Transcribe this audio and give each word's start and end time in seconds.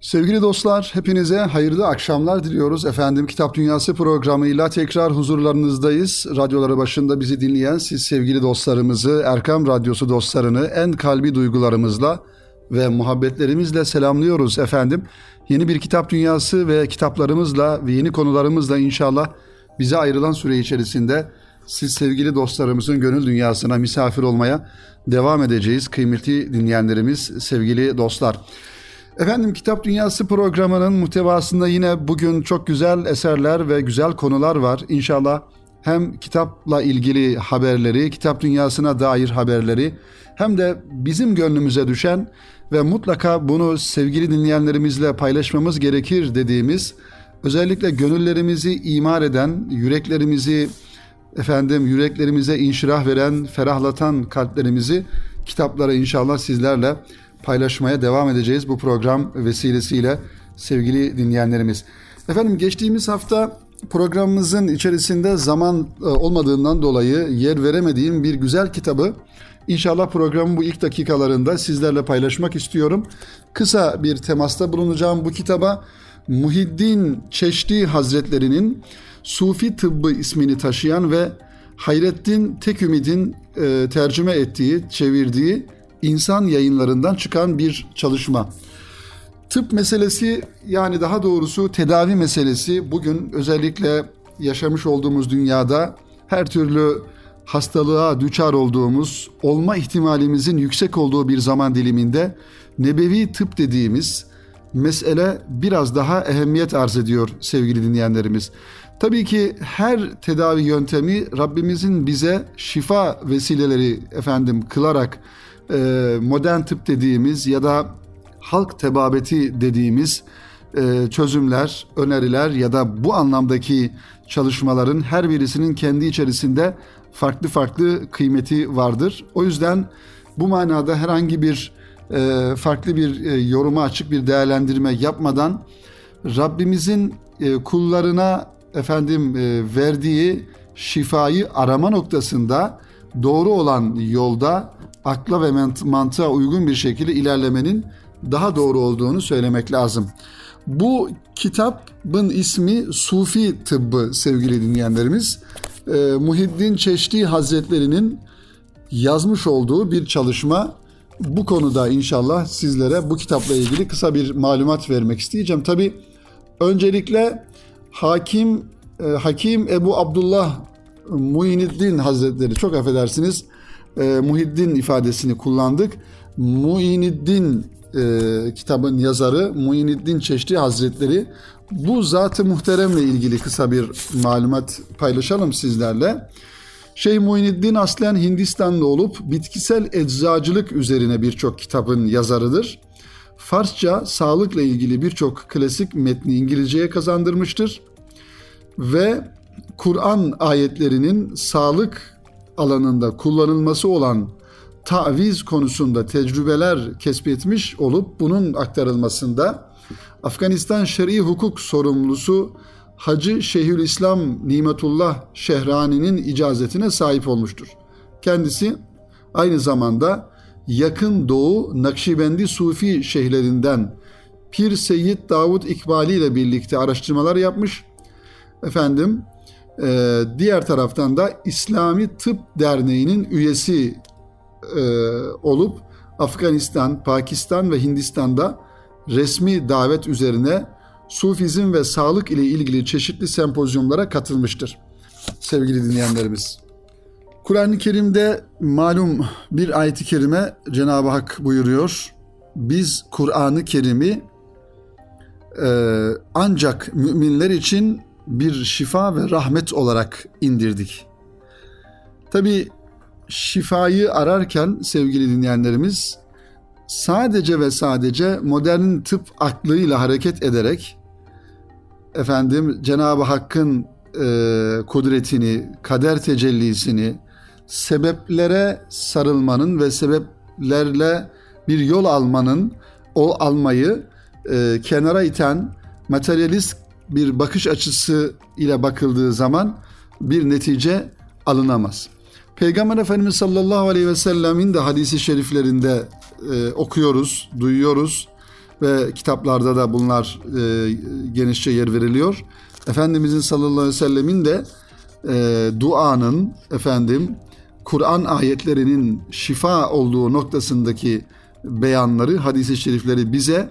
Sevgili 0.00 0.42
dostlar, 0.42 0.90
hepinize 0.94 1.38
hayırlı 1.38 1.86
akşamlar 1.86 2.44
diliyoruz. 2.44 2.84
Efendim 2.84 3.26
Kitap 3.26 3.54
Dünyası 3.54 3.94
programıyla 3.94 4.68
tekrar 4.68 5.12
huzurlarınızdayız. 5.12 6.26
Radyoları 6.36 6.78
başında 6.78 7.20
bizi 7.20 7.40
dinleyen 7.40 7.78
siz 7.78 8.02
sevgili 8.02 8.42
dostlarımızı, 8.42 9.22
Erkam 9.26 9.66
Radyosu 9.66 10.08
dostlarını 10.08 10.66
en 10.66 10.92
kalbi 10.92 11.34
duygularımızla 11.34 12.22
ve 12.70 12.88
muhabbetlerimizle 12.88 13.84
selamlıyoruz 13.84 14.58
efendim. 14.58 15.02
Yeni 15.48 15.68
bir 15.68 15.80
Kitap 15.80 16.10
Dünyası 16.10 16.68
ve 16.68 16.86
kitaplarımızla 16.86 17.86
ve 17.86 17.92
yeni 17.92 18.12
konularımızla 18.12 18.78
inşallah 18.78 19.26
bize 19.78 19.96
ayrılan 19.96 20.32
süre 20.32 20.58
içerisinde 20.58 21.28
siz 21.66 21.94
sevgili 21.94 22.34
dostlarımızın 22.34 23.00
gönül 23.00 23.26
dünyasına 23.26 23.76
misafir 23.76 24.22
olmaya 24.22 24.68
devam 25.06 25.42
edeceğiz. 25.42 25.88
Kıymetli 25.88 26.52
dinleyenlerimiz, 26.52 27.20
sevgili 27.38 27.98
dostlar. 27.98 28.36
Efendim 29.20 29.52
Kitap 29.52 29.84
Dünyası 29.84 30.26
programının 30.26 30.92
muhtevasında 30.92 31.68
yine 31.68 32.08
bugün 32.08 32.42
çok 32.42 32.66
güzel 32.66 33.06
eserler 33.06 33.68
ve 33.68 33.80
güzel 33.80 34.12
konular 34.12 34.56
var. 34.56 34.80
İnşallah 34.88 35.42
hem 35.82 36.16
kitapla 36.16 36.82
ilgili 36.82 37.36
haberleri, 37.36 38.10
kitap 38.10 38.40
dünyasına 38.40 39.00
dair 39.00 39.30
haberleri 39.30 39.94
hem 40.34 40.58
de 40.58 40.82
bizim 40.90 41.34
gönlümüze 41.34 41.88
düşen 41.88 42.28
ve 42.72 42.82
mutlaka 42.82 43.48
bunu 43.48 43.78
sevgili 43.78 44.30
dinleyenlerimizle 44.30 45.16
paylaşmamız 45.16 45.80
gerekir 45.80 46.34
dediğimiz 46.34 46.94
özellikle 47.42 47.90
gönüllerimizi 47.90 48.74
imar 48.74 49.22
eden, 49.22 49.66
yüreklerimizi 49.70 50.68
efendim 51.36 51.86
yüreklerimize 51.86 52.58
inşirah 52.58 53.06
veren, 53.06 53.44
ferahlatan 53.44 54.24
kalplerimizi 54.24 55.04
kitaplara 55.46 55.94
inşallah 55.94 56.38
sizlerle 56.38 56.96
paylaşmaya 57.42 58.02
devam 58.02 58.28
edeceğiz 58.28 58.68
bu 58.68 58.78
program 58.78 59.32
vesilesiyle 59.34 60.18
sevgili 60.56 61.18
dinleyenlerimiz. 61.18 61.84
Efendim 62.28 62.58
geçtiğimiz 62.58 63.08
hafta 63.08 63.58
programımızın 63.90 64.68
içerisinde 64.68 65.36
zaman 65.36 65.88
e, 66.00 66.04
olmadığından 66.04 66.82
dolayı 66.82 67.28
yer 67.28 67.62
veremediğim 67.62 68.24
bir 68.24 68.34
güzel 68.34 68.72
kitabı 68.72 69.14
İnşallah 69.68 70.10
programın 70.10 70.56
bu 70.56 70.64
ilk 70.64 70.82
dakikalarında 70.82 71.58
sizlerle 71.58 72.04
paylaşmak 72.04 72.56
istiyorum. 72.56 73.06
Kısa 73.52 74.02
bir 74.02 74.16
temasta 74.16 74.72
bulunacağım 74.72 75.24
bu 75.24 75.30
kitaba. 75.30 75.84
Muhiddin 76.28 77.18
Çeşdi 77.30 77.86
Hazretleri'nin 77.86 78.82
Sufi 79.22 79.76
Tıbbı 79.76 80.12
ismini 80.12 80.58
taşıyan 80.58 81.10
ve 81.10 81.28
Hayrettin 81.76 82.56
Tekümid'in 82.60 83.36
e, 83.56 83.88
tercüme 83.92 84.32
ettiği, 84.32 84.84
çevirdiği 84.90 85.66
insan 86.02 86.46
yayınlarından 86.46 87.14
çıkan 87.14 87.58
bir 87.58 87.86
çalışma. 87.94 88.48
Tıp 89.50 89.72
meselesi 89.72 90.42
yani 90.66 91.00
daha 91.00 91.22
doğrusu 91.22 91.72
tedavi 91.72 92.14
meselesi 92.14 92.90
bugün 92.90 93.30
özellikle 93.32 94.04
yaşamış 94.38 94.86
olduğumuz 94.86 95.30
dünyada 95.30 95.96
her 96.26 96.46
türlü 96.46 97.02
hastalığa 97.44 98.20
düçar 98.20 98.52
olduğumuz, 98.52 99.30
olma 99.42 99.76
ihtimalimizin 99.76 100.56
yüksek 100.56 100.98
olduğu 100.98 101.28
bir 101.28 101.38
zaman 101.38 101.74
diliminde 101.74 102.36
nebevi 102.78 103.32
tıp 103.32 103.58
dediğimiz 103.58 104.26
mesele 104.74 105.38
biraz 105.48 105.96
daha 105.96 106.24
ehemmiyet 106.24 106.74
arz 106.74 106.96
ediyor 106.96 107.28
sevgili 107.40 107.82
dinleyenlerimiz. 107.82 108.50
Tabii 109.00 109.24
ki 109.24 109.56
her 109.60 110.20
tedavi 110.22 110.62
yöntemi 110.62 111.38
Rabbimizin 111.38 112.06
bize 112.06 112.48
şifa 112.56 113.20
vesileleri 113.24 114.00
efendim 114.12 114.62
kılarak 114.68 115.18
modern 116.20 116.62
tıp 116.62 116.86
dediğimiz 116.86 117.46
ya 117.46 117.62
da 117.62 117.86
halk 118.40 118.78
tebabeti 118.78 119.60
dediğimiz 119.60 120.22
e, 120.76 121.06
çözümler, 121.10 121.86
öneriler 121.96 122.50
ya 122.50 122.72
da 122.72 123.04
bu 123.04 123.14
anlamdaki 123.14 123.92
çalışmaların 124.28 125.00
her 125.00 125.30
birisinin 125.30 125.74
kendi 125.74 126.06
içerisinde 126.06 126.74
farklı 127.12 127.48
farklı 127.48 128.10
kıymeti 128.10 128.76
vardır. 128.76 129.24
O 129.34 129.44
yüzden 129.44 129.84
bu 130.38 130.48
manada 130.48 130.96
herhangi 130.96 131.42
bir 131.42 131.72
e, 132.10 132.52
farklı 132.56 132.96
bir 132.96 133.24
e, 133.24 133.40
yoruma 133.40 133.82
açık 133.82 134.10
bir 134.10 134.26
değerlendirme 134.26 134.92
yapmadan 134.92 135.62
Rabbimizin 136.24 137.14
e, 137.40 137.54
kullarına 137.54 138.46
efendim 138.74 139.36
e, 139.36 139.62
verdiği 139.76 140.46
şifayı 140.74 141.48
arama 141.54 141.90
noktasında 141.90 142.80
doğru 143.22 143.48
olan 143.48 143.94
yolda 143.94 144.72
akla 145.04 145.42
ve 145.42 145.72
mantığa 145.84 146.28
uygun 146.28 146.66
bir 146.66 146.74
şekilde 146.74 147.12
ilerlemenin 147.12 147.84
daha 148.30 148.56
doğru 148.56 148.80
olduğunu 148.80 149.20
söylemek 149.20 149.72
lazım. 149.72 150.06
Bu 150.66 151.10
kitabın 151.34 152.28
ismi 152.28 152.84
Sufi 152.92 153.64
Tıbbı 153.64 154.14
sevgili 154.14 154.62
dinleyenlerimiz. 154.62 155.38
Ee, 155.86 156.12
Muhiddin 156.20 156.76
Çeşdi 156.76 157.24
Hazretleri'nin 157.24 158.18
yazmış 158.90 159.46
olduğu 159.46 159.92
bir 159.92 160.06
çalışma. 160.06 160.74
Bu 161.20 161.44
konuda 161.44 161.88
inşallah 161.88 162.46
sizlere 162.46 163.10
bu 163.10 163.16
kitapla 163.16 163.54
ilgili 163.54 163.88
kısa 163.88 164.14
bir 164.14 164.30
malumat 164.30 164.90
vermek 164.90 165.20
isteyeceğim. 165.20 165.62
Tabi 165.62 165.94
öncelikle 166.60 167.44
Hakim 167.90 168.64
e, 169.00 169.04
Hakim 169.04 169.68
Ebu 169.68 169.96
Abdullah 169.98 170.60
Muhyiddin 171.08 171.98
Hazretleri 171.98 172.54
çok 172.54 172.74
affedersiniz 172.74 173.44
e, 173.96 174.20
Muhiddin 174.20 174.74
ifadesini 174.74 175.36
kullandık. 175.36 175.92
Muhyiddin 176.36 177.66
e, 177.94 178.54
kitabın 178.54 178.98
yazarı 178.98 179.52
Muhyiddin 179.54 180.20
Çeşdi 180.20 180.56
Hazretleri 180.56 181.26
bu 181.70 182.02
zatı 182.02 182.44
muhteremle 182.44 183.02
ilgili 183.02 183.38
kısa 183.38 183.70
bir 183.70 183.90
malumat 184.22 184.80
paylaşalım 184.98 185.52
sizlerle. 185.52 186.28
Şeyh 186.94 187.20
Muhyiddin 187.20 187.74
aslen 187.74 188.16
Hindistanlı 188.16 188.86
olup 188.86 189.16
bitkisel 189.20 189.88
eczacılık 189.92 190.72
üzerine 190.72 191.22
birçok 191.22 191.58
kitabın 191.58 192.06
yazarıdır. 192.06 192.80
Farsça 193.36 194.06
sağlıkla 194.06 194.62
ilgili 194.62 195.02
birçok 195.02 195.44
klasik 195.48 195.94
metni 195.94 196.34
İngilizceye 196.34 196.90
kazandırmıştır 196.90 197.80
ve 198.78 199.28
Kur'an 199.76 200.32
ayetlerinin 200.38 201.34
sağlık 201.34 202.19
alanında 202.60 203.16
kullanılması 203.16 203.88
olan 203.88 204.28
taviz 204.84 205.42
konusunda 205.42 206.06
tecrübeler 206.06 206.98
kesbetmiş 206.98 207.80
olup 207.80 208.20
bunun 208.20 208.54
aktarılmasında 208.54 209.70
Afganistan 210.22 210.84
Şer'i 210.84 211.20
Hukuk 211.20 211.60
sorumlusu 211.60 212.52
Hacı 212.96 213.42
Şeyhülislam 213.42 214.48
Nimetullah 214.48 215.24
Şehrani'nin 215.34 216.16
icazetine 216.16 216.90
sahip 216.90 217.28
olmuştur. 217.28 217.68
Kendisi 218.22 218.76
aynı 219.34 219.60
zamanda 219.60 220.30
yakın 220.66 221.28
doğu 221.28 221.82
Nakşibendi 221.82 222.48
Sufi 222.48 223.04
şeyhlerinden 223.04 223.94
Pir 224.52 224.76
Seyyid 224.76 225.18
Davud 225.28 225.62
İkbali 225.62 226.12
ile 226.12 226.34
birlikte 226.34 226.78
araştırmalar 226.78 227.36
yapmış. 227.36 227.84
Efendim 228.62 229.22
ee, 229.82 230.22
diğer 230.38 230.66
taraftan 230.66 231.16
da 231.16 231.30
İslami 231.44 232.16
Tıp 232.16 232.40
Derneği'nin 232.58 233.28
üyesi 233.30 233.94
e, 234.76 234.82
olup 235.42 235.78
Afganistan, 236.18 237.04
Pakistan 237.04 237.70
ve 237.70 237.82
Hindistan'da 237.82 238.58
resmi 239.08 239.68
davet 239.68 240.08
üzerine 240.08 240.66
Sufizm 241.08 241.72
ve 241.72 241.84
sağlık 241.84 242.30
ile 242.30 242.42
ilgili 242.42 242.84
çeşitli 242.84 243.28
sempozyumlara 243.28 244.08
katılmıştır. 244.08 244.78
Sevgili 245.40 245.84
dinleyenlerimiz. 245.84 246.58
Kur'an-ı 247.44 247.78
Kerim'de 247.78 248.44
malum 248.60 249.26
bir 249.50 249.80
ayet-i 249.80 250.04
kerime 250.04 250.56
Cenab-ı 250.70 251.08
Hak 251.08 251.38
buyuruyor. 251.40 252.14
Biz 252.56 253.04
Kur'an-ı 253.10 253.64
Kerim'i 253.64 254.22
e, 255.62 255.68
ancak 256.34 256.94
müminler 256.94 257.50
için 257.50 258.00
bir 258.30 258.64
şifa 258.64 259.16
ve 259.16 259.30
rahmet 259.30 259.72
olarak 259.72 260.26
indirdik. 260.40 261.06
Tabi 262.30 262.68
şifayı 263.28 264.12
ararken 264.12 264.78
sevgili 264.82 265.28
dinleyenlerimiz 265.28 266.18
sadece 266.86 267.60
ve 267.60 267.70
sadece 267.70 268.38
modern 268.42 269.00
tıp 269.00 269.22
aklıyla 269.38 270.00
hareket 270.00 270.42
ederek 270.42 270.98
efendim 272.14 272.78
Cenab-ı 272.82 273.22
Hakk'ın 273.22 273.86
e, 274.14 274.78
kudretini, 274.86 275.72
kader 275.82 276.22
tecellisini, 276.22 277.18
sebeplere 277.66 278.80
sarılmanın 278.88 279.80
ve 279.80 279.90
sebeplerle 279.90 281.30
bir 281.68 281.78
yol 281.78 282.04
almanın, 282.04 282.72
o 283.14 283.42
almayı 283.42 284.02
e, 284.50 284.80
kenara 284.82 285.22
iten 285.22 285.74
materyalist 286.08 286.76
bir 287.10 287.38
bakış 287.38 287.66
açısı 287.66 288.34
ile 288.56 288.82
bakıldığı 288.82 289.32
zaman 289.32 289.76
bir 290.20 290.50
netice 290.50 291.12
alınamaz. 291.46 292.08
Peygamber 292.56 292.96
Efendimiz 292.96 293.34
sallallahu 293.34 293.88
aleyhi 293.88 294.06
ve 294.06 294.16
sellemin 294.16 294.74
de 294.74 294.78
hadisi 294.78 295.18
şeriflerinde 295.18 296.08
e, 296.52 296.72
okuyoruz, 296.72 297.50
duyuyoruz. 297.60 298.28
ve 298.82 299.12
kitaplarda 299.12 299.76
da 299.76 299.92
bunlar 299.92 300.40
e, 300.58 300.92
genişçe 301.32 301.70
yer 301.70 301.92
veriliyor. 301.92 302.44
Efendimizin 302.86 303.40
sallallahu 303.40 303.80
aleyhi 303.80 303.88
ve 303.88 303.92
sellemin 303.92 304.44
de 304.44 304.64
e, 305.28 305.70
duanın 305.80 306.54
efendim 306.72 307.36
Kur'an 307.84 308.24
ayetlerinin 308.24 309.22
şifa 309.30 309.90
olduğu 309.90 310.32
noktasındaki 310.32 311.24
beyanları, 311.64 312.36
hadis-i 312.36 312.76
şerifleri 312.76 313.32
bize 313.32 313.70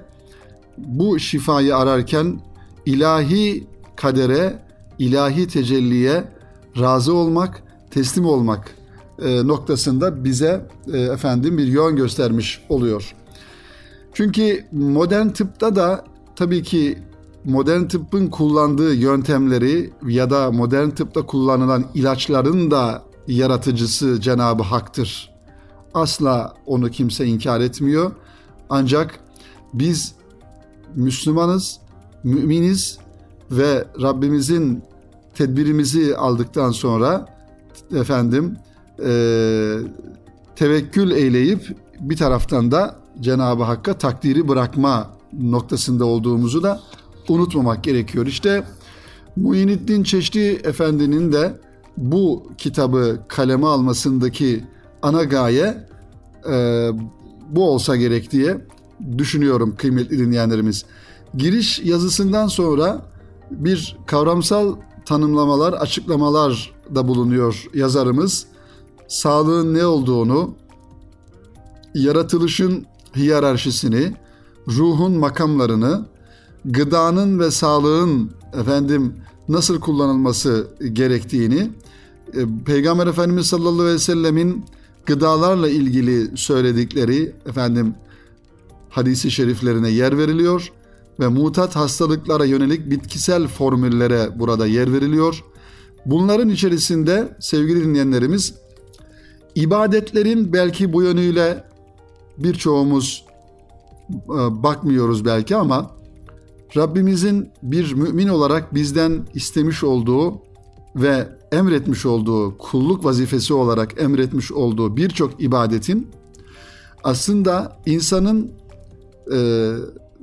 bu 0.77 1.19
şifayı 1.19 1.77
ararken 1.77 2.41
ilahi 2.89 3.67
kadere, 3.95 4.59
ilahi 4.99 5.47
tecelliye 5.47 6.23
razı 6.79 7.13
olmak, 7.13 7.63
teslim 7.91 8.25
olmak 8.25 8.75
e, 9.21 9.47
noktasında 9.47 10.23
bize 10.23 10.67
e, 10.93 10.97
efendim 10.97 11.57
bir 11.57 11.67
yön 11.67 11.95
göstermiş 11.95 12.61
oluyor. 12.69 13.15
Çünkü 14.13 14.65
modern 14.71 15.29
tıpta 15.29 15.75
da 15.75 16.05
tabii 16.35 16.63
ki 16.63 16.97
modern 17.45 17.83
tıbbın 17.83 18.27
kullandığı 18.27 18.93
yöntemleri 18.93 19.89
ya 20.07 20.29
da 20.29 20.51
modern 20.51 20.89
tıpta 20.89 21.25
kullanılan 21.25 21.85
ilaçların 21.93 22.71
da 22.71 23.03
yaratıcısı 23.27 24.21
Cenab-ı 24.21 24.63
Hak'tır. 24.63 25.31
Asla 25.93 26.53
onu 26.65 26.89
kimse 26.89 27.25
inkar 27.25 27.61
etmiyor. 27.61 28.11
Ancak 28.69 29.19
biz 29.73 30.15
Müslümanız, 30.95 31.79
müminiz 32.23 32.97
ve 33.51 33.87
Rabbimizin 34.01 34.83
tedbirimizi 35.33 36.15
aldıktan 36.17 36.71
sonra 36.71 37.25
efendim 37.95 38.57
e, 39.05 39.11
tevekkül 40.55 41.11
eyleyip 41.11 41.77
bir 41.99 42.17
taraftan 42.17 42.71
da 42.71 42.95
Cenab-ı 43.19 43.63
Hakk'a 43.63 43.93
takdiri 43.93 44.47
bırakma 44.47 45.09
noktasında 45.33 46.05
olduğumuzu 46.05 46.63
da 46.63 46.79
unutmamak 47.29 47.83
gerekiyor. 47.83 48.27
İşte 48.27 48.63
Muhyiddin 49.35 50.03
Çeşdi 50.03 50.61
Efendi'nin 50.63 51.31
de 51.31 51.53
bu 51.97 52.51
kitabı 52.57 53.19
kaleme 53.27 53.67
almasındaki 53.67 54.63
ana 55.01 55.23
gaye 55.23 55.87
e, 56.51 56.89
bu 57.49 57.69
olsa 57.69 57.95
gerek 57.95 58.31
diye 58.31 58.57
düşünüyorum 59.17 59.75
kıymetli 59.77 60.19
dinleyenlerimiz. 60.19 60.85
Giriş 61.37 61.79
yazısından 61.79 62.47
sonra 62.47 63.05
bir 63.51 63.97
kavramsal 64.05 64.75
tanımlamalar, 65.05 65.73
açıklamalar 65.73 66.71
da 66.95 67.07
bulunuyor 67.07 67.65
yazarımız. 67.73 68.45
Sağlığın 69.07 69.73
ne 69.73 69.85
olduğunu, 69.85 70.55
yaratılışın 71.93 72.85
hiyerarşisini, 73.15 74.13
ruhun 74.67 75.11
makamlarını, 75.11 76.05
gıdanın 76.65 77.39
ve 77.39 77.51
sağlığın 77.51 78.31
efendim 78.53 79.13
nasıl 79.49 79.79
kullanılması 79.79 80.67
gerektiğini, 80.93 81.71
e, 82.33 82.39
Peygamber 82.65 83.07
Efendimiz 83.07 83.45
sallallahu 83.45 83.81
aleyhi 83.81 83.95
ve 83.95 83.99
sellemin 83.99 84.65
gıdalarla 85.05 85.69
ilgili 85.69 86.37
söyledikleri 86.37 87.35
efendim 87.45 87.95
hadisi 88.89 89.31
şeriflerine 89.31 89.89
yer 89.89 90.17
veriliyor 90.17 90.71
ve 91.19 91.27
mutat 91.27 91.75
hastalıklara 91.75 92.45
yönelik 92.45 92.91
bitkisel 92.91 93.47
formüllere 93.47 94.39
burada 94.39 94.67
yer 94.67 94.93
veriliyor. 94.93 95.43
Bunların 96.05 96.49
içerisinde 96.49 97.37
sevgili 97.39 97.83
dinleyenlerimiz 97.83 98.53
ibadetlerin 99.55 100.53
belki 100.53 100.93
bu 100.93 101.03
yönüyle 101.03 101.63
birçoğumuz 102.37 103.25
e, 104.09 104.63
bakmıyoruz 104.63 105.25
belki 105.25 105.55
ama 105.55 105.91
Rabbimizin 106.77 107.49
bir 107.63 107.93
mümin 107.93 108.27
olarak 108.27 108.73
bizden 108.73 109.27
istemiş 109.33 109.83
olduğu 109.83 110.41
ve 110.95 111.27
emretmiş 111.51 112.05
olduğu 112.05 112.57
kulluk 112.57 113.05
vazifesi 113.05 113.53
olarak 113.53 114.01
emretmiş 114.01 114.51
olduğu 114.51 114.97
birçok 114.97 115.41
ibadetin 115.43 116.07
aslında 117.03 117.81
insanın 117.85 118.51
e, 119.33 119.37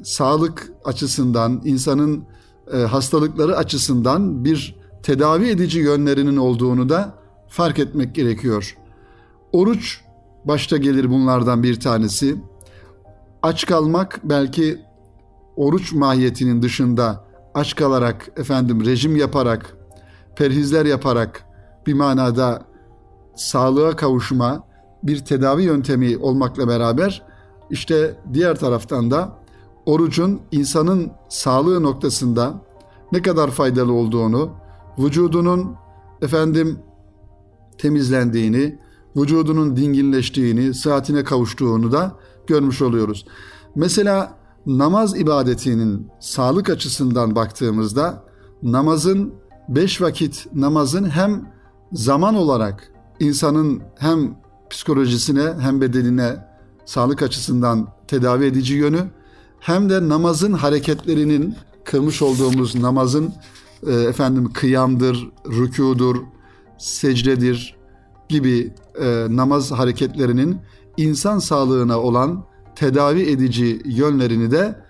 sağlık 0.02 0.72
açısından, 0.84 1.60
insanın 1.64 2.24
e, 2.72 2.76
hastalıkları 2.76 3.56
açısından 3.56 4.44
bir 4.44 4.76
tedavi 5.02 5.48
edici 5.48 5.78
yönlerinin 5.78 6.36
olduğunu 6.36 6.88
da 6.88 7.14
fark 7.48 7.78
etmek 7.78 8.14
gerekiyor. 8.14 8.76
Oruç 9.52 10.00
başta 10.44 10.76
gelir 10.76 11.10
bunlardan 11.10 11.62
bir 11.62 11.80
tanesi. 11.80 12.36
Aç 13.42 13.66
kalmak 13.66 14.20
belki 14.24 14.78
oruç 15.56 15.92
mahiyetinin 15.92 16.62
dışında 16.62 17.24
aç 17.54 17.74
kalarak 17.74 18.28
efendim 18.36 18.84
rejim 18.86 19.16
yaparak 19.16 19.76
perhizler 20.36 20.86
yaparak 20.86 21.44
bir 21.86 21.94
manada 21.94 22.62
sağlığa 23.36 23.96
kavuşma 23.96 24.66
bir 25.02 25.24
tedavi 25.24 25.62
yöntemi 25.62 26.18
olmakla 26.18 26.68
beraber 26.68 27.22
işte 27.70 28.20
diğer 28.32 28.54
taraftan 28.54 29.10
da 29.10 29.38
orucun 29.86 30.40
insanın 30.52 31.10
sağlığı 31.28 31.82
noktasında 31.82 32.54
ne 33.12 33.22
kadar 33.22 33.50
faydalı 33.50 33.92
olduğunu, 33.92 34.50
vücudunun 34.98 35.74
efendim 36.22 36.78
temizlendiğini, 37.78 38.78
vücudunun 39.16 39.76
dinginleştiğini, 39.76 40.74
sıhhatine 40.74 41.24
kavuştuğunu 41.24 41.92
da 41.92 42.16
görmüş 42.46 42.82
oluyoruz. 42.82 43.26
Mesela 43.74 44.38
namaz 44.66 45.20
ibadetinin 45.20 46.08
sağlık 46.20 46.70
açısından 46.70 47.36
baktığımızda 47.36 48.24
namazın 48.62 49.34
beş 49.68 50.00
vakit 50.00 50.46
namazın 50.54 51.04
hem 51.10 51.52
zaman 51.92 52.34
olarak 52.34 52.92
insanın 53.20 53.82
hem 53.98 54.36
psikolojisine 54.70 55.54
hem 55.60 55.80
bedenine 55.80 56.36
sağlık 56.84 57.22
açısından 57.22 57.88
tedavi 58.08 58.44
edici 58.44 58.74
yönü 58.74 59.10
hem 59.60 59.90
de 59.90 60.08
namazın 60.08 60.52
hareketlerinin 60.52 61.54
kılmış 61.84 62.22
olduğumuz 62.22 62.74
namazın 62.74 63.34
e, 63.86 63.92
efendim 63.92 64.52
kıyamdır, 64.52 65.28
rükudur, 65.46 66.16
secdedir 66.78 67.76
gibi 68.28 68.74
e, 69.00 69.26
namaz 69.30 69.72
hareketlerinin 69.72 70.56
insan 70.96 71.38
sağlığına 71.38 72.00
olan 72.00 72.44
tedavi 72.76 73.22
edici 73.22 73.82
yönlerini 73.84 74.50
de 74.50 74.80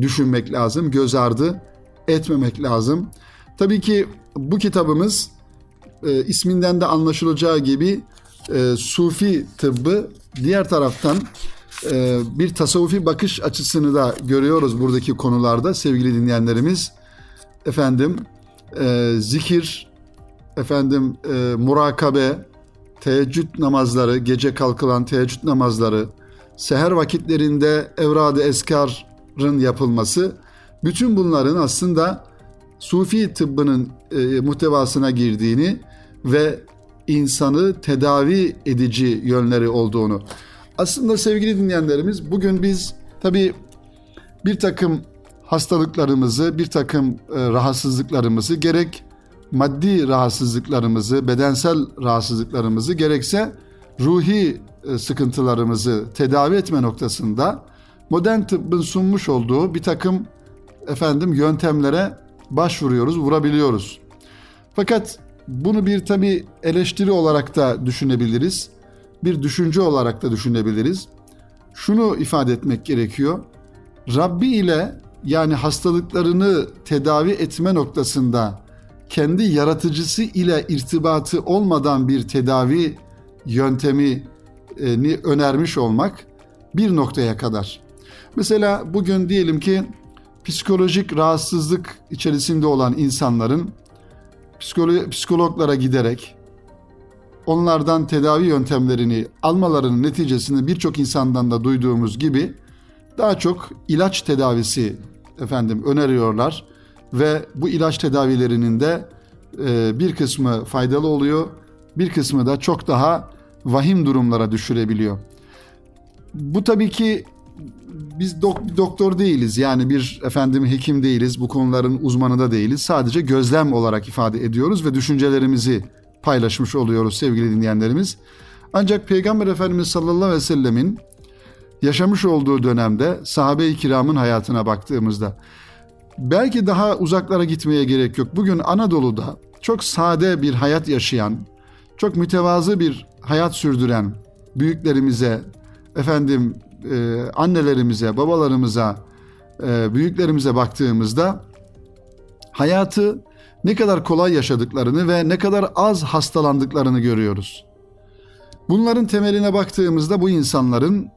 düşünmek 0.00 0.52
lazım, 0.52 0.90
göz 0.90 1.14
ardı 1.14 1.62
etmemek 2.08 2.62
lazım. 2.62 3.08
Tabii 3.58 3.80
ki 3.80 4.06
bu 4.36 4.58
kitabımız 4.58 5.30
e, 6.02 6.24
isminden 6.24 6.80
de 6.80 6.86
anlaşılacağı 6.86 7.58
gibi 7.58 8.00
e, 8.54 8.76
sufi 8.76 9.46
tıbbı 9.58 10.10
diğer 10.36 10.68
taraftan 10.68 11.16
e, 11.84 12.20
bir 12.38 12.54
tasavvufi 12.54 13.06
bakış 13.06 13.42
açısını 13.42 13.94
da 13.94 14.14
görüyoruz 14.24 14.80
buradaki 14.80 15.12
konularda 15.12 15.74
sevgili 15.74 16.14
dinleyenlerimiz. 16.14 16.92
Efendim 17.66 18.16
e, 18.80 19.14
zikir, 19.18 19.90
efendim 20.56 21.16
e, 21.32 21.54
murakabe, 21.58 22.38
teheccüd 23.00 23.48
namazları, 23.58 24.16
gece 24.16 24.54
kalkılan 24.54 25.04
teheccüd 25.04 25.44
namazları, 25.44 26.06
seher 26.56 26.90
vakitlerinde 26.90 27.92
evrad-ı 27.98 28.42
eskarın 28.42 29.58
yapılması, 29.58 30.36
bütün 30.84 31.16
bunların 31.16 31.56
aslında 31.56 32.24
Sufi 32.78 33.34
tıbbının 33.34 33.88
e, 34.10 34.40
muhtevasına 34.40 35.10
girdiğini 35.10 35.80
ve 36.24 36.60
insanı 37.06 37.80
tedavi 37.80 38.56
edici 38.66 39.20
yönleri 39.24 39.68
olduğunu. 39.68 40.22
Aslında 40.78 41.16
sevgili 41.16 41.56
dinleyenlerimiz 41.56 42.30
bugün 42.30 42.62
biz 42.62 42.94
tabii 43.20 43.54
bir 44.44 44.58
takım 44.58 45.00
hastalıklarımızı, 45.44 46.58
bir 46.58 46.66
takım 46.66 47.10
e, 47.10 47.48
rahatsızlıklarımızı 47.50 48.54
gerek 48.54 49.04
maddi 49.50 50.08
rahatsızlıklarımızı, 50.08 51.28
bedensel 51.28 51.76
rahatsızlıklarımızı 52.02 52.94
gerekse 52.94 53.52
ruhi 54.00 54.60
e, 54.84 54.98
sıkıntılarımızı 54.98 56.04
tedavi 56.14 56.56
etme 56.56 56.82
noktasında 56.82 57.62
modern 58.10 58.42
tıbbın 58.42 58.80
sunmuş 58.80 59.28
olduğu 59.28 59.74
bir 59.74 59.82
takım 59.82 60.26
efendim 60.88 61.34
yöntemlere 61.34 62.18
başvuruyoruz, 62.50 63.18
vurabiliyoruz. 63.18 63.98
Fakat 64.74 65.18
bunu 65.48 65.86
bir 65.86 66.06
tabi 66.06 66.44
eleştiri 66.62 67.10
olarak 67.10 67.56
da 67.56 67.86
düşünebiliriz. 67.86 68.68
Bir 69.24 69.42
düşünce 69.42 69.80
olarak 69.80 70.22
da 70.22 70.30
düşünebiliriz. 70.30 71.08
Şunu 71.74 72.16
ifade 72.16 72.52
etmek 72.52 72.84
gerekiyor. 72.84 73.38
Rabbi 74.14 74.46
ile 74.46 75.00
yani 75.24 75.54
hastalıklarını 75.54 76.66
tedavi 76.84 77.30
etme 77.30 77.74
noktasında 77.74 78.60
kendi 79.08 79.42
yaratıcısı 79.42 80.22
ile 80.22 80.64
irtibatı 80.68 81.40
olmadan 81.40 82.08
bir 82.08 82.28
tedavi 82.28 82.98
yöntemi 83.46 84.24
önermiş 85.24 85.78
olmak 85.78 86.26
bir 86.74 86.96
noktaya 86.96 87.36
kadar. 87.36 87.80
Mesela 88.36 88.94
bugün 88.94 89.28
diyelim 89.28 89.60
ki 89.60 89.82
psikolojik 90.44 91.16
rahatsızlık 91.16 91.98
içerisinde 92.10 92.66
olan 92.66 92.98
insanların 92.98 93.70
psikologlara 95.10 95.74
giderek 95.74 96.35
onlardan 97.46 98.06
tedavi 98.06 98.46
yöntemlerini 98.46 99.26
almalarının 99.42 100.02
neticesinde 100.02 100.66
birçok 100.66 100.98
insandan 100.98 101.50
da 101.50 101.64
duyduğumuz 101.64 102.18
gibi 102.18 102.52
daha 103.18 103.38
çok 103.38 103.70
ilaç 103.88 104.22
tedavisi 104.22 104.96
efendim 105.40 105.82
öneriyorlar 105.86 106.64
ve 107.12 107.46
bu 107.54 107.68
ilaç 107.68 107.98
tedavilerinin 107.98 108.80
de 108.80 109.08
e, 109.66 109.98
bir 109.98 110.14
kısmı 110.14 110.64
faydalı 110.64 111.06
oluyor, 111.06 111.46
bir 111.96 112.10
kısmı 112.10 112.46
da 112.46 112.60
çok 112.60 112.86
daha 112.86 113.30
vahim 113.64 114.06
durumlara 114.06 114.52
düşürebiliyor. 114.52 115.18
Bu 116.34 116.64
tabii 116.64 116.90
ki 116.90 117.24
biz 118.18 118.34
dok- 118.34 118.76
doktor 118.76 119.18
değiliz 119.18 119.58
yani 119.58 119.90
bir 119.90 120.20
efendim 120.24 120.66
hekim 120.66 121.02
değiliz 121.02 121.40
bu 121.40 121.48
konuların 121.48 121.98
uzmanı 122.02 122.38
da 122.38 122.50
değiliz 122.50 122.82
sadece 122.82 123.20
gözlem 123.20 123.72
olarak 123.72 124.08
ifade 124.08 124.44
ediyoruz 124.44 124.84
ve 124.84 124.94
düşüncelerimizi 124.94 125.84
paylaşmış 126.26 126.74
oluyoruz 126.74 127.16
sevgili 127.16 127.50
dinleyenlerimiz. 127.50 128.16
Ancak 128.72 129.08
Peygamber 129.08 129.46
Efendimiz 129.46 129.88
sallallahu 129.88 130.24
aleyhi 130.24 130.36
ve 130.36 130.40
sellemin 130.40 130.98
yaşamış 131.82 132.24
olduğu 132.24 132.62
dönemde 132.62 133.20
sahabe-i 133.24 133.76
kiramın 133.76 134.16
hayatına 134.16 134.66
baktığımızda 134.66 135.36
belki 136.18 136.66
daha 136.66 136.96
uzaklara 136.96 137.44
gitmeye 137.44 137.84
gerek 137.84 138.18
yok. 138.18 138.28
Bugün 138.36 138.58
Anadolu'da 138.58 139.36
çok 139.60 139.84
sade 139.84 140.42
bir 140.42 140.54
hayat 140.54 140.88
yaşayan, 140.88 141.36
çok 141.96 142.16
mütevazı 142.16 142.80
bir 142.80 143.06
hayat 143.20 143.54
sürdüren 143.54 144.14
büyüklerimize, 144.56 145.40
efendim 145.96 146.54
e, 146.92 147.20
annelerimize, 147.34 148.16
babalarımıza, 148.16 148.96
e, 149.62 149.94
büyüklerimize 149.94 150.54
baktığımızda 150.54 151.44
hayatı 152.52 153.18
ne 153.66 153.74
kadar 153.74 154.04
kolay 154.04 154.32
yaşadıklarını 154.32 155.08
ve 155.08 155.28
ne 155.28 155.38
kadar 155.38 155.70
az 155.74 156.02
hastalandıklarını 156.02 157.00
görüyoruz. 157.00 157.64
Bunların 158.68 159.06
temeline 159.06 159.54
baktığımızda 159.54 160.20
bu 160.20 160.30
insanların 160.30 161.08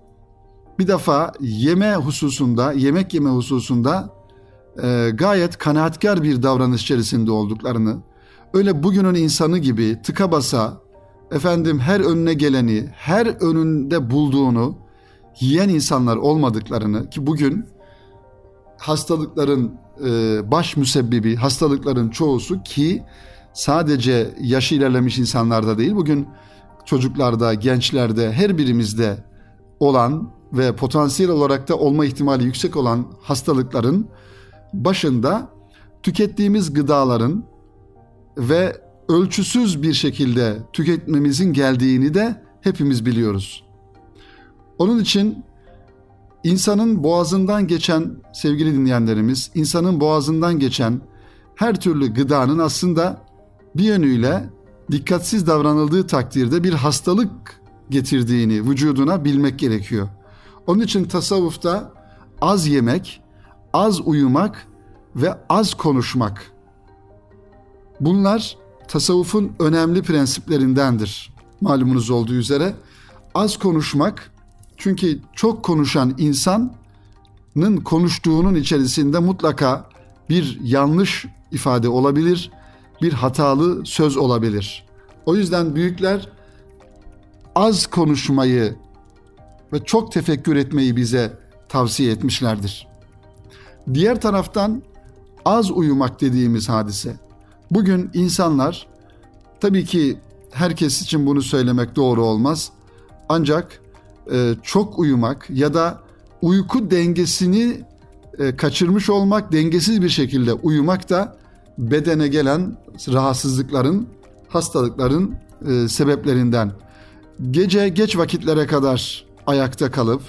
bir 0.80 0.88
defa 0.88 1.32
yeme 1.40 1.96
hususunda, 1.96 2.72
yemek 2.72 3.14
yeme 3.14 3.30
hususunda 3.30 4.10
e, 4.84 5.10
gayet 5.14 5.58
kanaatkar 5.58 6.24
bir 6.24 6.44
davranış 6.44 6.84
içerisinde 6.84 7.32
olduklarını, 7.32 7.98
öyle 8.54 8.84
bugünün 8.84 9.16
insanı 9.16 9.58
gibi 9.58 10.02
tıka 10.04 10.32
basa, 10.32 10.82
efendim 11.32 11.80
her 11.80 12.00
önüne 12.00 12.34
geleni, 12.34 12.90
her 12.94 13.28
önünde 13.28 14.12
bulduğunu 14.12 14.76
yiyen 15.40 15.70
insanlar 15.70 16.18
olmadıklarını 16.18 17.10
ki 17.10 17.28
bugün 17.28 17.66
hastalıkların 18.78 19.74
baş 20.52 20.78
müsebbibi, 20.78 21.36
hastalıkların 21.36 22.10
çoğusu 22.10 22.64
ki 22.64 23.04
sadece 23.54 24.36
yaşı 24.42 24.76
ilerlemiş 24.76 25.20
insanlarda 25.20 25.78
değil, 25.78 25.96
bugün 25.96 26.28
çocuklarda, 26.86 27.54
gençlerde, 27.54 28.32
her 28.32 28.58
birimizde 28.58 29.24
olan 29.80 30.32
ve 30.54 30.76
potansiyel 30.76 31.32
olarak 31.32 31.68
da 31.68 31.78
olma 31.78 32.06
ihtimali 32.06 32.44
yüksek 32.44 32.76
olan 32.76 33.08
hastalıkların 33.22 34.08
başında 34.74 35.50
tükettiğimiz 36.04 36.74
gıdaların 36.74 37.44
ve 38.38 38.82
ölçüsüz 39.10 39.84
bir 39.84 39.94
şekilde 39.94 40.58
tüketmemizin 40.74 41.54
geldiğini 41.54 42.14
de 42.14 42.44
hepimiz 42.62 43.06
biliyoruz. 43.06 43.64
Onun 44.78 45.00
için 45.00 45.44
insanın 46.44 47.04
boğazından 47.04 47.68
geçen 47.68 48.12
sevgili 48.34 48.74
dinleyenlerimiz, 48.74 49.52
insanın 49.56 50.00
boğazından 50.00 50.60
geçen 50.60 51.02
her 51.56 51.80
türlü 51.80 52.14
gıdanın 52.14 52.60
aslında 52.60 53.22
bir 53.76 53.84
yönüyle 53.84 54.50
dikkatsiz 54.92 55.48
davranıldığı 55.48 56.08
takdirde 56.08 56.64
bir 56.64 56.74
hastalık 56.74 57.62
getirdiğini 57.90 58.70
vücuduna 58.70 59.26
bilmek 59.26 59.60
gerekiyor. 59.60 60.08
Onun 60.68 60.80
için 60.80 61.06
tasavvufta 61.06 61.94
az 62.42 62.68
yemek, 62.68 63.22
az 63.74 64.02
uyumak 64.08 64.68
ve 65.16 65.38
az 65.50 65.74
konuşmak. 65.74 66.52
Bunlar 68.00 68.58
tasavvufun 68.88 69.52
önemli 69.60 70.02
prensiplerindendir. 70.02 71.34
Malumunuz 71.62 72.10
olduğu 72.10 72.34
üzere 72.34 72.74
az 73.36 73.58
konuşmak 73.58 74.32
çünkü 74.80 75.20
çok 75.34 75.64
konuşan 75.64 76.16
insanın 76.18 77.78
konuştuğunun 77.78 78.56
içerisinde 78.56 79.20
mutlaka 79.20 79.90
bir 80.30 80.60
yanlış 80.64 81.26
ifade 81.52 81.90
olabilir, 81.90 82.52
bir 83.02 83.14
hatalı 83.14 83.86
söz 83.86 84.18
olabilir. 84.18 84.86
O 85.26 85.36
yüzden 85.36 85.76
büyükler 85.76 86.30
az 87.56 87.88
konuşmayı 87.88 88.76
ve 89.74 89.84
çok 89.84 90.12
tefekkür 90.12 90.56
etmeyi 90.56 90.96
bize 90.96 91.38
tavsiye 91.70 92.12
etmişlerdir. 92.12 92.88
Diğer 93.94 94.22
taraftan 94.22 94.82
az 95.46 95.72
uyumak 95.72 96.22
dediğimiz 96.22 96.70
hadise. 96.70 97.16
Bugün 97.72 98.10
insanlar 98.14 98.88
tabii 99.60 99.86
ki 99.86 100.18
herkes 100.52 101.02
için 101.02 101.26
bunu 101.26 101.42
söylemek 101.42 101.96
doğru 101.96 102.24
olmaz. 102.24 102.72
Ancak 103.30 103.82
e, 104.32 104.56
çok 104.64 105.00
uyumak 105.00 105.50
ya 105.50 105.74
da 105.74 106.02
uyku 106.42 106.92
dengesini 106.92 107.82
e, 108.40 108.56
kaçırmış 108.56 109.10
olmak, 109.10 109.52
dengesiz 109.52 110.02
bir 110.02 110.10
şekilde 110.10 110.54
uyumak 110.54 111.10
da 111.10 111.38
bedene 111.78 112.28
gelen 112.28 112.78
rahatsızlıkların, 113.14 114.08
hastalıkların 114.48 115.36
e, 115.70 115.88
sebeplerinden. 115.88 116.72
Gece 117.52 117.90
geç 117.90 118.18
vakitlere 118.18 118.68
kadar 118.68 119.26
ayakta 119.48 119.92
kalıp 119.92 120.22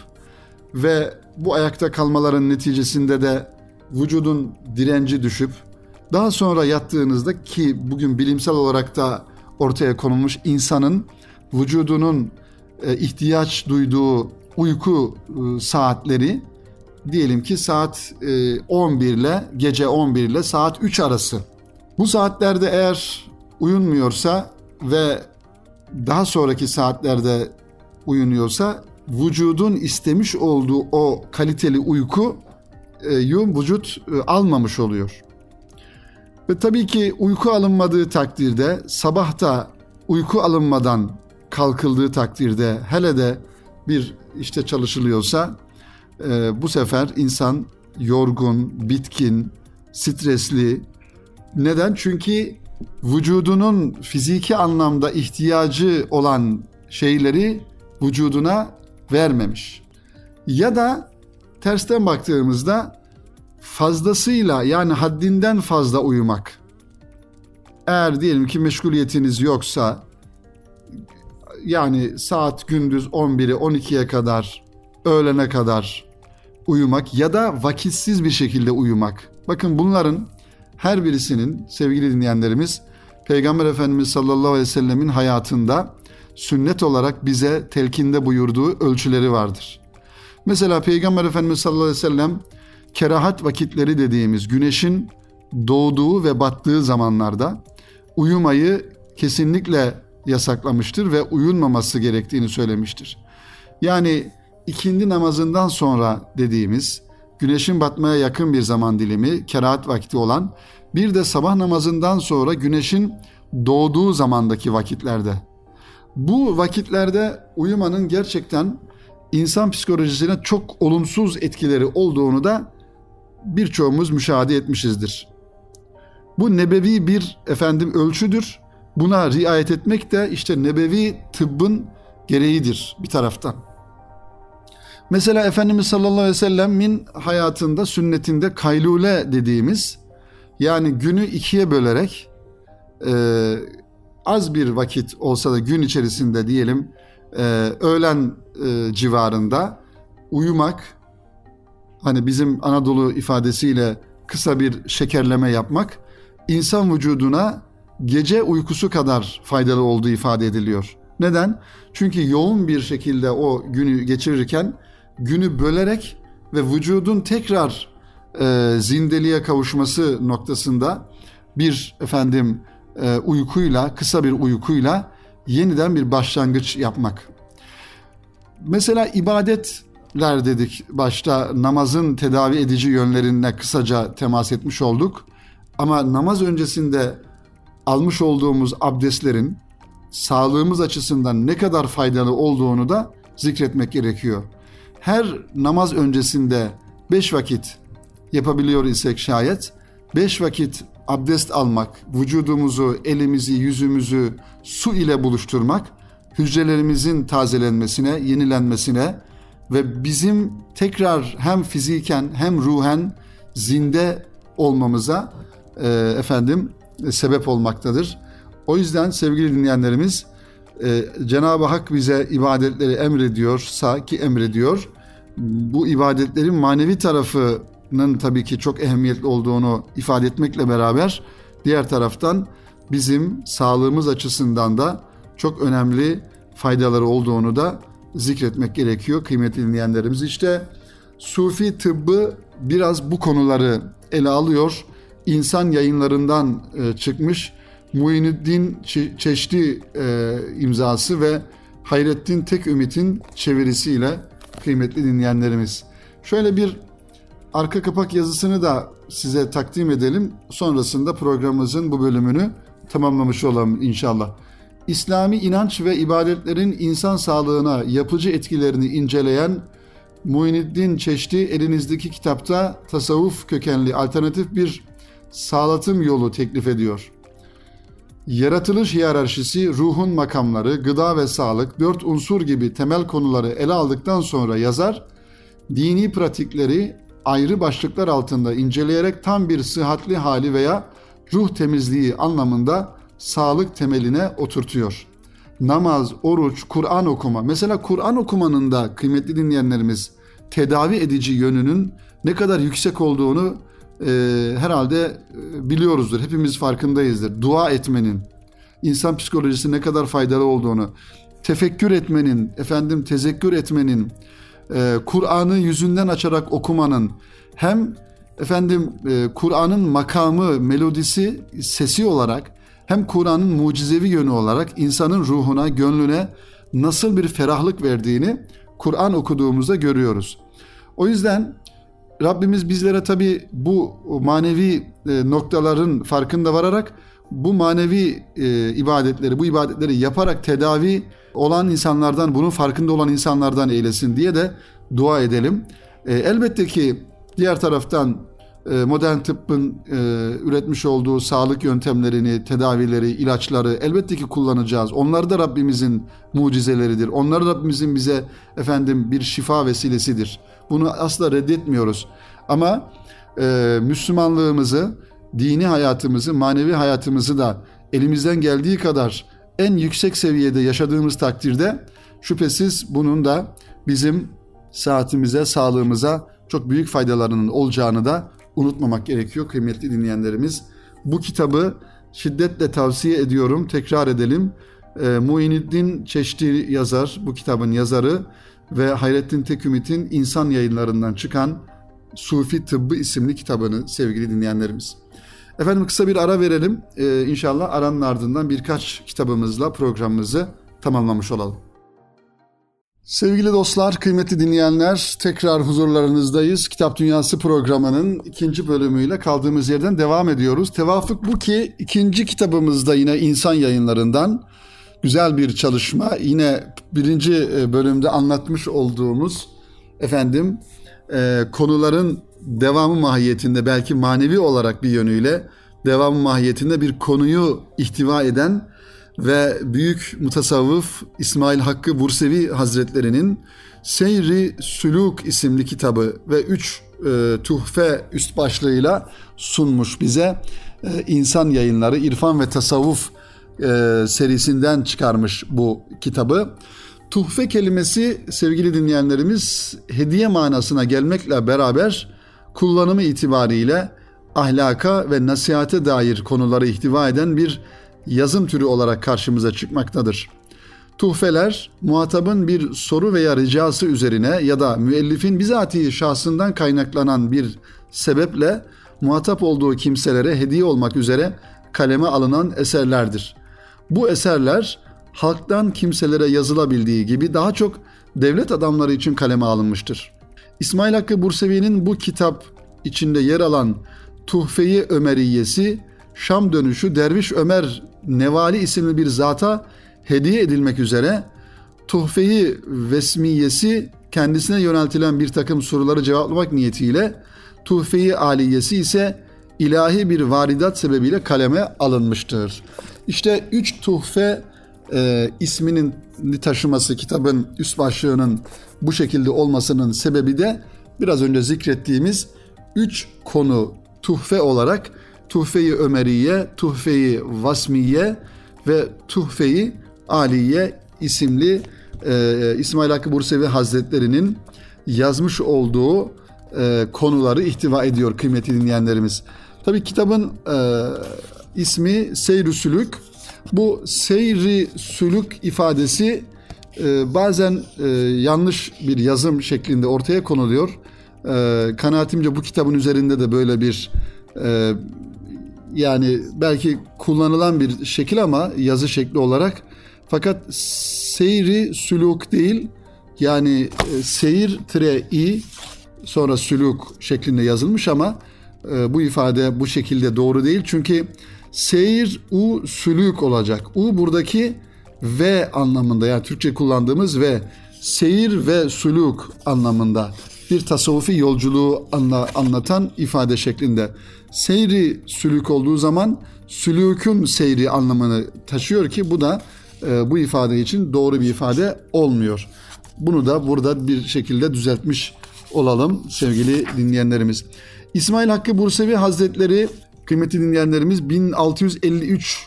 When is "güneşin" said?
94.48-95.08, 107.38-107.80, 112.54-113.14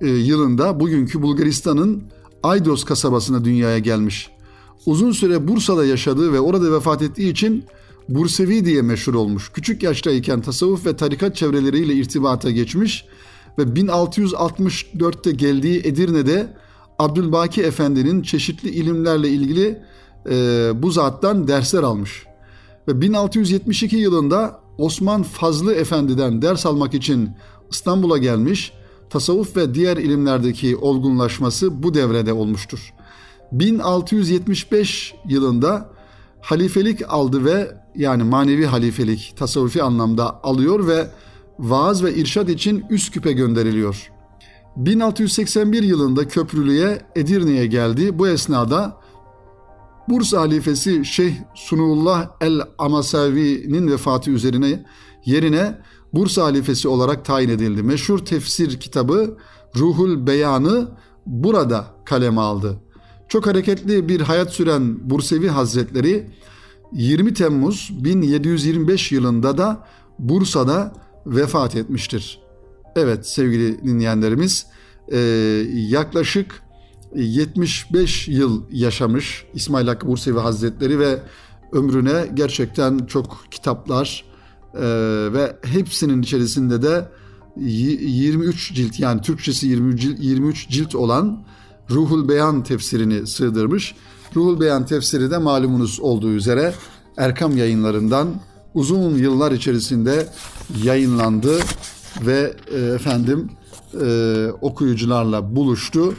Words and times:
e, 0.00 0.08
yılında 0.08 0.80
bugünkü 0.80 1.22
Bulgaristan'ın 1.22 2.02
Aydos 2.42 2.84
kasabasına 2.84 3.44
dünyaya 3.44 3.78
gelmiş. 3.78 4.30
Uzun 4.86 5.12
süre 5.12 5.48
Bursa'da 5.48 5.84
yaşadığı 5.84 6.32
ve 6.32 6.40
orada 6.40 6.72
vefat 6.72 7.02
ettiği 7.02 7.30
için 7.30 7.64
Bursevi 8.08 8.64
diye 8.64 8.82
meşhur 8.82 9.14
olmuş. 9.14 9.52
Küçük 9.54 9.82
yaştayken 9.82 10.40
tasavvuf 10.40 10.86
ve 10.86 10.96
tarikat 10.96 11.36
çevreleriyle 11.36 11.94
irtibata 11.94 12.50
geçmiş 12.50 13.04
ve 13.58 13.62
1664'te 13.62 15.30
geldiği 15.30 15.78
Edirne'de 15.78 16.56
Abdülbaki 16.98 17.62
Efendi'nin 17.62 18.22
çeşitli 18.22 18.70
ilimlerle 18.70 19.28
ilgili 19.28 19.82
e, 20.30 20.70
bu 20.74 20.90
zattan 20.90 21.48
dersler 21.48 21.82
almış. 21.82 22.26
Ve 22.88 23.00
1672 23.00 23.96
yılında 23.96 24.61
Osman 24.78 25.22
Fazlı 25.22 25.74
Efendi'den 25.74 26.42
ders 26.42 26.66
almak 26.66 26.94
için 26.94 27.30
İstanbul'a 27.70 28.18
gelmiş, 28.18 28.72
tasavvuf 29.10 29.56
ve 29.56 29.74
diğer 29.74 29.96
ilimlerdeki 29.96 30.76
olgunlaşması 30.76 31.82
bu 31.82 31.94
devrede 31.94 32.32
olmuştur. 32.32 32.94
1675 33.52 35.14
yılında 35.28 35.90
halifelik 36.40 37.12
aldı 37.12 37.44
ve 37.44 37.76
yani 37.96 38.22
manevi 38.22 38.66
halifelik 38.66 39.34
tasavvufi 39.36 39.82
anlamda 39.82 40.44
alıyor 40.44 40.86
ve 40.86 41.10
vaaz 41.58 42.04
ve 42.04 42.14
irşad 42.14 42.48
için 42.48 42.84
Üsküp'e 42.90 43.32
gönderiliyor. 43.32 44.12
1681 44.76 45.82
yılında 45.82 46.28
Köprülü'ye 46.28 47.02
Edirne'ye 47.16 47.66
geldi. 47.66 48.18
Bu 48.18 48.28
esnada 48.28 49.01
Bursa 50.08 50.40
halifesi 50.40 51.04
Şeyh 51.04 51.34
Sunullah 51.54 52.30
el 52.40 52.60
Amasavi'nin 52.78 53.88
vefatı 53.88 54.30
üzerine 54.30 54.84
yerine 55.24 55.78
Bursa 56.12 56.42
halifesi 56.42 56.88
olarak 56.88 57.24
tayin 57.24 57.48
edildi. 57.48 57.82
Meşhur 57.82 58.18
tefsir 58.18 58.80
kitabı 58.80 59.38
Ruhul 59.76 60.26
Beyanı 60.26 60.88
burada 61.26 61.86
kaleme 62.04 62.40
aldı. 62.40 62.80
Çok 63.28 63.46
hareketli 63.46 64.08
bir 64.08 64.20
hayat 64.20 64.52
süren 64.52 65.10
Bursevi 65.10 65.48
Hazretleri 65.48 66.30
20 66.92 67.34
Temmuz 67.34 67.90
1725 68.04 69.12
yılında 69.12 69.58
da 69.58 69.86
Bursa'da 70.18 70.92
vefat 71.26 71.76
etmiştir. 71.76 72.40
Evet 72.96 73.26
sevgili 73.26 73.84
dinleyenlerimiz 73.84 74.66
yaklaşık 75.90 76.61
75 77.14 78.28
yıl 78.28 78.62
yaşamış 78.70 79.44
İsmail 79.54 79.86
Hakkı 79.86 80.06
Bursevi 80.06 80.38
Hazretleri 80.38 80.98
ve 80.98 81.18
ömrüne 81.72 82.30
gerçekten 82.34 82.98
çok 82.98 83.38
kitaplar 83.50 84.24
e, 84.74 84.82
ve 85.32 85.56
hepsinin 85.62 86.22
içerisinde 86.22 86.82
de 86.82 87.08
23 87.56 88.72
cilt 88.74 89.00
yani 89.00 89.20
Türkçesi 89.20 89.66
23 89.66 90.00
cilt, 90.00 90.18
23 90.20 90.68
cilt 90.68 90.94
olan 90.94 91.44
Ruhul 91.90 92.28
Beyan 92.28 92.62
tefsirini 92.62 93.26
sığdırmış. 93.26 93.94
Ruhul 94.36 94.60
Beyan 94.60 94.86
tefsiri 94.86 95.30
de 95.30 95.38
malumunuz 95.38 96.00
olduğu 96.00 96.30
üzere 96.30 96.74
Erkam 97.16 97.56
yayınlarından 97.56 98.28
uzun 98.74 99.14
yıllar 99.14 99.52
içerisinde 99.52 100.26
yayınlandı 100.84 101.58
ve 102.26 102.54
e, 102.74 102.78
efendim 102.78 103.50
e, 104.00 104.48
okuyucularla 104.60 105.56
buluştu 105.56 106.14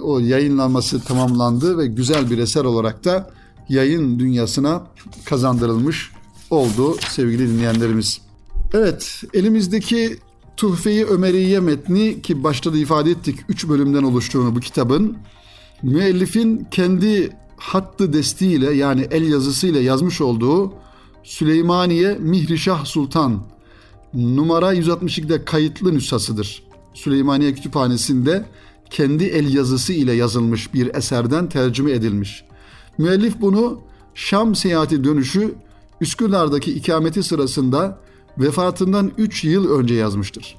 o 0.00 0.18
yayınlanması 0.18 1.04
tamamlandı 1.04 1.78
ve 1.78 1.86
güzel 1.86 2.30
bir 2.30 2.38
eser 2.38 2.64
olarak 2.64 3.04
da 3.04 3.30
yayın 3.68 4.18
dünyasına 4.18 4.82
kazandırılmış 5.24 6.10
oldu 6.50 6.96
sevgili 7.08 7.48
dinleyenlerimiz. 7.48 8.20
Evet 8.74 9.22
elimizdeki 9.34 10.18
Tuhfe-i 10.56 11.04
Ömeriye 11.04 11.60
metni 11.60 12.22
ki 12.22 12.44
başta 12.44 12.72
da 12.72 12.76
ifade 12.78 13.10
ettik 13.10 13.38
3 13.48 13.68
bölümden 13.68 14.02
oluştuğunu 14.02 14.56
bu 14.56 14.60
kitabın 14.60 15.16
müellifin 15.82 16.66
kendi 16.70 17.30
hattı 17.56 18.12
destiğiyle 18.12 18.74
yani 18.74 19.06
el 19.10 19.28
yazısıyla 19.28 19.80
yazmış 19.80 20.20
olduğu 20.20 20.72
Süleymaniye 21.22 22.14
Mihrişah 22.20 22.84
Sultan 22.84 23.42
numara 24.14 24.74
162'de 24.74 25.44
kayıtlı 25.44 25.94
nüshasıdır. 25.94 26.62
Süleymaniye 26.94 27.54
Kütüphanesi'nde 27.54 28.44
kendi 28.94 29.24
el 29.24 29.54
yazısı 29.54 29.92
ile 29.92 30.12
yazılmış 30.12 30.74
bir 30.74 30.94
eserden 30.94 31.48
tercüme 31.48 31.92
edilmiş. 31.92 32.44
Müellif 32.98 33.40
bunu 33.40 33.80
Şam 34.14 34.54
seyahati 34.54 35.04
dönüşü 35.04 35.54
Üsküdar'daki 36.00 36.72
ikameti 36.72 37.22
sırasında 37.22 37.98
vefatından 38.38 39.12
3 39.18 39.44
yıl 39.44 39.70
önce 39.78 39.94
yazmıştır. 39.94 40.56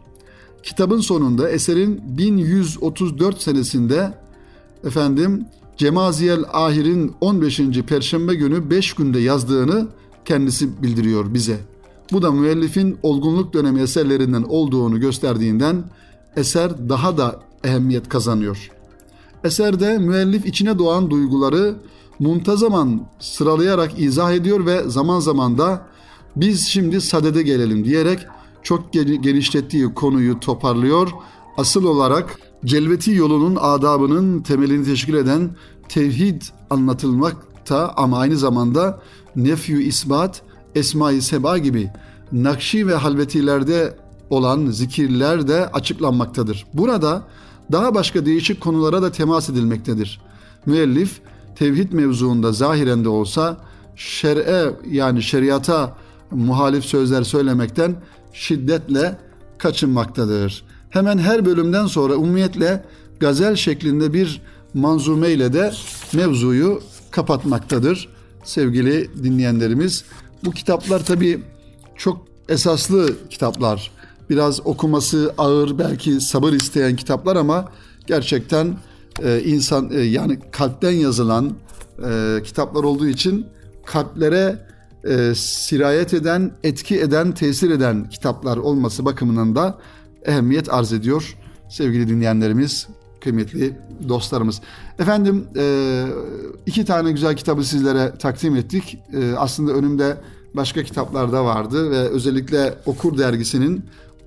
Kitabın 0.64 1.00
sonunda 1.00 1.50
eserin 1.50 2.02
1134 2.18 3.42
senesinde 3.42 4.14
efendim 4.84 5.46
Cemaziyel 5.78 6.44
Ahir'in 6.54 7.16
15. 7.22 7.60
Perşembe 7.88 8.36
günü 8.36 8.70
5 8.70 8.94
günde 8.94 9.20
yazdığını 9.20 9.88
kendisi 10.26 10.84
bildiriyor 10.84 11.34
bize. 11.34 11.60
Bu 12.12 12.22
da 12.22 12.32
müellifin 12.32 12.98
olgunluk 13.04 13.54
dönemi 13.54 13.82
eserlerinden 13.82 14.44
olduğunu 14.44 15.00
gösterdiğinden 15.00 15.84
eser 16.36 16.90
daha 16.90 17.18
da 17.18 17.46
ehemmiyet 17.66 18.10
kazanıyor. 18.10 18.70
Eserde 19.44 19.98
müellif 19.98 20.46
içine 20.46 20.80
doğan 20.80 21.10
duyguları 21.10 21.76
muntazaman 22.20 23.08
sıralayarak 23.20 24.00
izah 24.00 24.34
ediyor 24.34 24.66
ve 24.66 24.84
zaman 24.90 25.20
zaman 25.20 25.58
da 25.58 25.88
biz 26.36 26.68
şimdi 26.68 27.02
sadede 27.02 27.44
gelelim 27.44 27.86
diyerek 27.86 28.20
çok 28.64 28.94
genişlettiği 28.94 29.94
konuyu 29.94 30.40
toparlıyor. 30.40 31.10
Asıl 31.58 31.86
olarak 31.86 32.40
celveti 32.66 33.12
yolunun 33.12 33.58
adabının 33.62 34.42
temelini 34.42 34.86
teşkil 34.86 35.14
eden 35.14 35.50
tevhid 35.90 36.42
anlatılmakta 36.70 37.94
ama 37.96 38.20
aynı 38.20 38.38
zamanda 38.38 39.02
nefyu 39.36 39.80
isbat, 39.80 40.42
esma-i 40.76 41.22
seba 41.22 41.58
gibi 41.58 41.90
nakşi 42.32 42.88
ve 42.88 42.96
halvetilerde 42.96 43.98
olan 44.30 44.66
zikirler 44.66 45.48
de 45.48 45.68
açıklanmaktadır. 45.68 46.66
Burada 46.74 47.24
daha 47.72 47.96
başka 47.96 48.26
değişik 48.26 48.62
konulara 48.62 49.02
da 49.02 49.12
temas 49.12 49.50
edilmektedir. 49.50 50.22
Müellif 50.66 51.22
tevhid 51.56 51.92
mevzuunda 51.92 52.52
zahiren 52.52 53.04
de 53.04 53.10
olsa 53.10 53.58
şer'e 53.96 54.74
yani 54.90 55.24
şeriata 55.24 55.98
muhalif 56.32 56.86
sözler 56.86 57.24
söylemekten 57.24 57.96
şiddetle 58.34 59.18
kaçınmaktadır. 59.58 60.64
Hemen 60.90 61.18
her 61.18 61.46
bölümden 61.46 61.86
sonra 61.86 62.16
umumiyetle 62.16 62.84
gazel 63.20 63.56
şeklinde 63.56 64.14
bir 64.14 64.42
manzume 64.74 65.30
ile 65.30 65.54
de 65.54 65.72
mevzuyu 66.14 66.82
kapatmaktadır. 67.12 68.10
Sevgili 68.44 69.24
dinleyenlerimiz 69.24 70.06
bu 70.46 70.52
kitaplar 70.52 71.06
tabi 71.06 71.44
çok 71.96 72.26
esaslı 72.50 73.30
kitaplar. 73.30 73.92
Biraz 74.30 74.68
okuması 74.68 75.34
ağır 75.38 75.80
belki 75.80 76.22
sabır 76.22 76.54
isteyen 76.54 76.96
kitaplar 76.96 77.36
ama 77.36 77.72
gerçekten 78.08 78.78
e, 79.24 79.44
insan 79.44 79.92
e, 79.92 80.00
yani 80.00 80.40
kalpten 80.52 80.92
yazılan 80.92 81.54
e, 82.08 82.42
kitaplar 82.44 82.84
olduğu 82.84 83.08
için 83.08 83.46
kalplere 83.86 84.66
sirayet 85.36 86.14
eden, 86.14 86.52
etki 86.64 87.00
eden, 87.00 87.32
tesir 87.32 87.72
eden 87.72 88.10
kitaplar 88.10 88.58
olması 88.58 89.06
bakımından 89.06 89.56
da 89.56 89.78
ehemmiyet 90.26 90.74
arz 90.74 90.94
ediyor 90.94 91.38
sevgili 91.70 92.08
dinleyenlerimiz, 92.08 92.88
kıymetli 93.22 93.78
dostlarımız. 94.10 94.62
Efendim 95.00 95.48
iki 96.66 96.86
tane 96.86 97.12
güzel 97.12 97.36
kitabı 97.36 97.64
sizlere 97.64 98.14
takdim 98.20 98.56
ettik. 98.56 99.00
Aslında 99.38 99.72
önümde 99.72 100.18
başka 100.54 100.84
kitaplar 100.84 101.32
da 101.32 101.46
vardı 101.46 101.92
ve 101.92 101.98
özellikle 101.98 102.74
Okur 102.86 103.18
dergisinin 103.18 103.86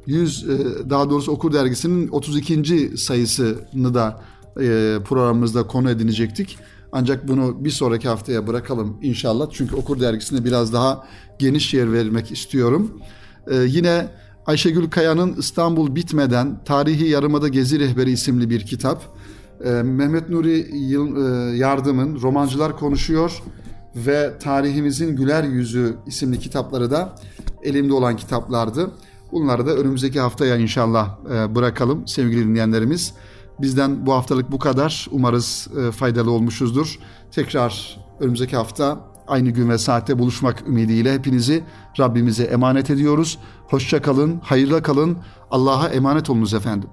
100 0.09 0.45
e, 0.45 0.91
daha 0.91 1.11
doğrusu 1.11 1.33
Okur 1.33 1.53
dergisinin 1.53 2.09
32. 2.09 2.99
sayısını 2.99 3.95
da 3.95 4.23
e, 4.61 4.99
programımızda 5.05 5.67
konu 5.67 5.91
edinecektik. 5.91 6.59
Ancak 6.93 7.29
bunu 7.29 7.65
bir 7.65 7.71
sonraki 7.71 8.09
haftaya 8.09 8.47
bırakalım 8.47 8.97
inşallah. 9.03 9.47
Çünkü 9.53 9.77
Okur 9.77 10.01
dergisine 10.01 10.45
biraz 10.45 10.73
daha 10.73 11.05
geniş 11.39 11.75
yer 11.75 11.93
vermek 11.93 12.31
istiyorum. 12.31 13.01
Ee, 13.51 13.57
yine 13.57 14.09
Ayşegül 14.47 14.91
Kaya'nın 14.91 15.37
İstanbul 15.37 15.95
Bitmeden 15.95 16.65
Tarihi 16.65 17.09
Yarımada 17.09 17.49
Gezi 17.49 17.81
Rehberi 17.81 18.11
isimli 18.11 18.51
bir 18.51 18.61
kitap. 18.61 19.03
Mehmet 19.83 20.29
Nuri 20.29 20.59
e, 20.59 21.57
Yardım'ın 21.57 22.23
Romancılar 22.23 22.77
Konuşuyor 22.77 23.43
ve 23.97 24.39
Tarihimizin 24.41 25.17
Güler 25.17 25.45
Yüzü 25.45 25.97
isimli 26.07 26.39
kitapları 26.39 26.91
da 26.91 27.15
elimde 27.63 27.93
olan 27.93 28.17
kitaplardı. 28.17 28.91
Bunları 29.33 29.67
da 29.67 29.75
önümüzdeki 29.75 30.21
haftaya 30.21 30.57
inşallah 30.57 31.19
e, 31.31 31.55
bırakalım 31.55 32.09
sevgili 32.09 32.45
dinleyenlerimiz. 32.45 33.15
Bizden 33.61 34.07
bu 34.07 34.13
haftalık 34.13 34.53
bu 34.53 34.59
kadar. 34.59 35.07
Umarız 35.11 35.69
e, 35.79 35.93
faydalı 35.93 36.31
olmuşuzdur. 36.31 36.99
Tekrar 37.31 38.01
önümüzdeki 38.21 38.57
hafta 38.57 39.01
aynı 39.29 39.51
gün 39.51 39.69
ve 39.69 39.79
saatte 39.79 40.19
buluşmak 40.19 40.69
ümidiyle 40.69 41.15
hepinizi 41.15 41.65
Rabbimize 41.99 42.45
emanet 42.45 42.91
ediyoruz. 42.91 43.39
Hoşça 43.67 44.03
kalın, 44.03 44.41
hayırla 44.45 44.83
kalın. 44.83 45.19
Allah'a 45.51 45.89
emanet 45.89 46.31
olunuz 46.31 46.55
efendim. 46.55 46.89